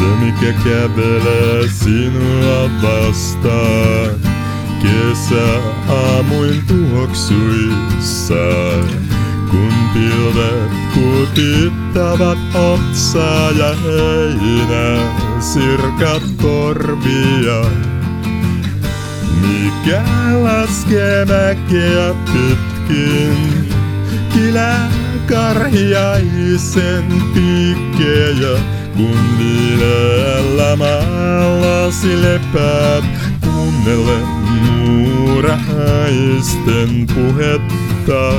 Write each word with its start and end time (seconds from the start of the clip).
Se 0.00 0.06
mikä 0.06 0.52
kävelee 0.64 1.68
sinua 1.68 2.70
vastaan, 2.82 4.10
kesä 4.82 5.60
aamuin 5.88 6.62
tuoksuissa. 6.66 8.34
Kun 9.50 9.72
pilvet 9.94 10.72
kutittavat 10.94 12.38
otsaa 12.54 13.50
ja 13.50 13.74
heinä 13.74 15.12
sirkat 15.40 16.22
korvia. 16.42 17.70
Mikä 19.40 20.02
laskee 20.42 21.24
mäkeä 21.24 22.14
pitkin, 22.32 23.68
kilää 24.32 24.90
karhiaisen 25.26 27.04
piikkejä, 27.34 28.79
kun 28.96 29.38
viileällä 29.38 30.76
maallasi 30.76 32.22
lepäät, 32.22 33.04
kuunnelle 33.40 34.18
muurahaisten 34.66 37.06
puhetta. 37.14 38.32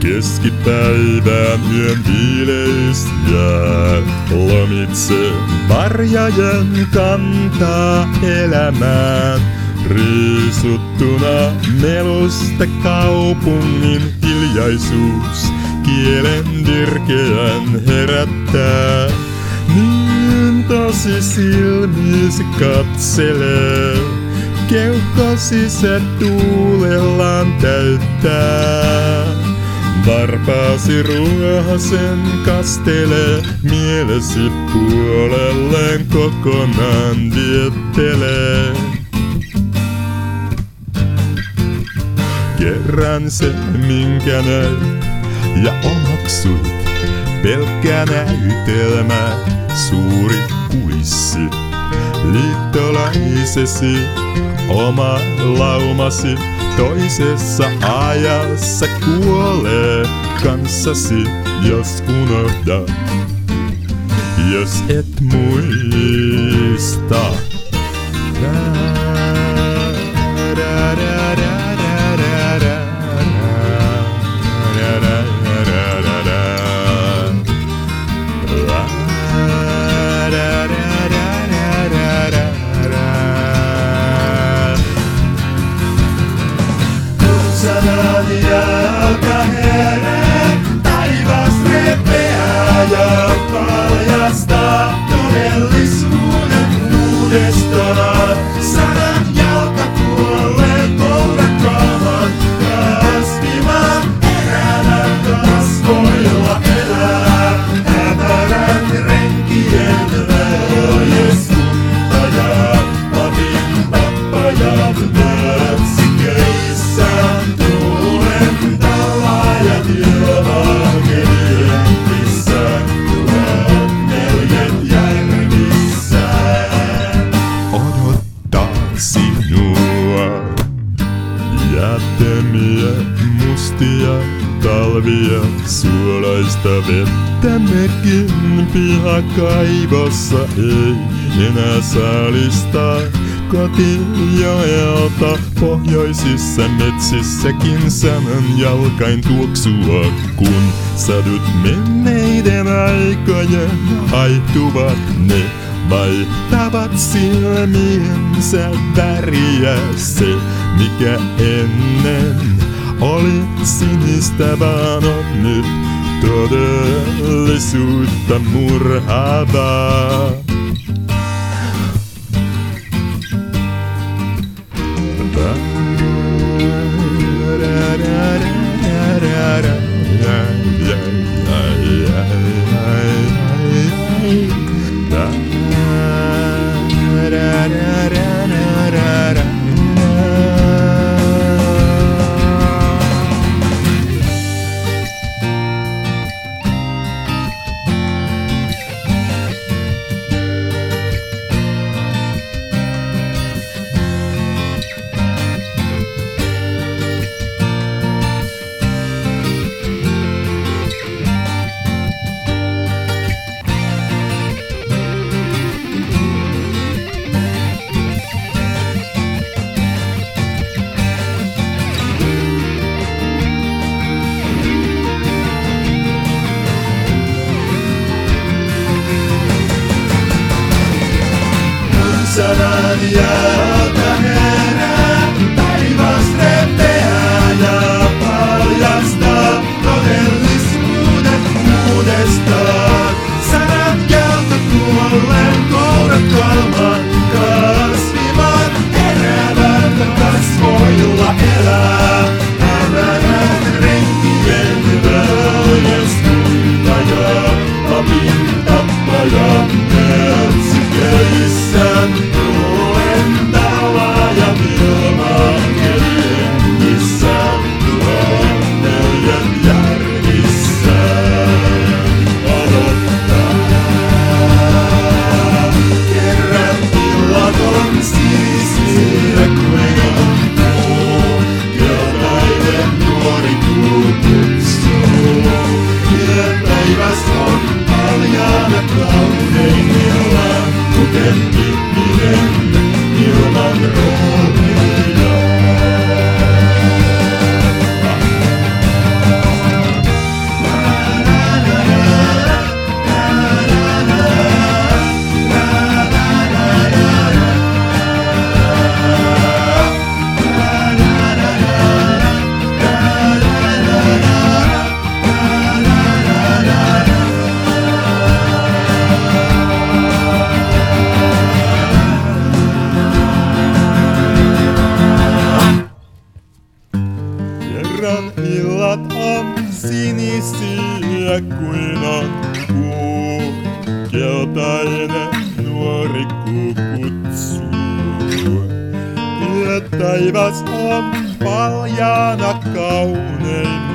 Keskipäivän 0.00 1.60
yön 1.74 1.98
viileys 2.06 3.06
jää 3.32 4.02
lomitse 4.30 5.32
varjajen 5.68 6.88
kantaa 6.94 8.08
elämään. 8.22 9.65
Riisuttuna 9.90 11.52
melusta 11.80 12.66
kaupungin 12.82 14.02
hiljaisuus 14.22 15.52
kielen 15.82 16.66
dirkeän 16.66 17.86
herättää. 17.86 19.08
Niin 19.74 20.64
tosi 20.64 21.22
silmis 21.22 22.42
katselee, 22.58 23.96
keuhkosi 24.68 25.70
se 25.70 26.00
tuulellaan 26.18 27.52
täyttää. 27.52 29.24
Varpaasi 30.06 31.02
ruohasen 31.02 32.18
kastelee, 32.44 33.42
mielesi 33.62 34.50
puolelleen 34.72 36.06
kokonaan 36.06 37.16
viettelee. 37.34 38.95
Kerran 42.66 43.30
se, 43.30 43.52
minkä 43.86 44.42
näit 44.42 45.04
ja 45.62 45.72
omaksuit, 45.84 46.62
pelkkä 47.42 48.04
näytelmä, 48.04 49.36
suuri 49.88 50.36
kulissi. 50.70 51.38
Liittolaisesi, 52.32 53.96
oma 54.68 55.18
laumasi, 55.58 56.34
toisessa 56.76 57.70
ajassa 58.08 58.86
kuolee 59.04 60.06
kanssasi, 60.44 61.24
jos 61.68 62.04
unohdat. 62.08 62.92
Jos 64.52 64.84
et 64.88 65.20
muista. 65.20 66.65
Jätemiä, 132.56 133.04
mustia 133.46 134.18
talvia, 134.62 135.40
suolaista 135.66 136.68
vettä 136.68 137.58
mekin 137.58 138.66
pihakaivossa 138.72 140.38
ei 140.56 140.96
enää 141.46 141.80
saalista. 141.80 142.96
Kotijoelta 143.48 145.38
pohjoisissa 145.60 146.62
metsissäkin 146.68 147.90
sanan 147.90 148.58
jalkain 148.58 149.20
tuoksua, 149.20 150.06
kun 150.36 150.62
sadut 150.96 151.42
menneiden 151.62 152.66
aikojen 152.66 153.70
haihtuvat 154.06 154.98
ne 155.18 155.65
vaihtavat 155.90 156.98
silmiensä 156.98 158.70
väriä 158.96 159.76
se, 159.96 160.34
mikä 160.78 161.18
ennen 161.38 162.36
oli 163.00 163.42
sinistä, 163.64 164.58
vaan 164.58 165.04
on 165.04 165.42
nyt 165.42 165.66
todellisuutta 166.20 168.38
murhaavaa. 168.38 170.45
Saraniya 232.36 233.32
kuin 331.40 331.96
on 332.04 332.30
kuu. 332.66 333.52
Keltainen 334.10 335.30
nuori 335.64 336.24
kuu 336.44 336.74
kutsuu. 336.74 337.66
Ja 339.64 339.80
taivas 339.98 340.64
on 340.72 341.04
paljana 341.44 342.60
kauneimmillaan. 342.74 343.85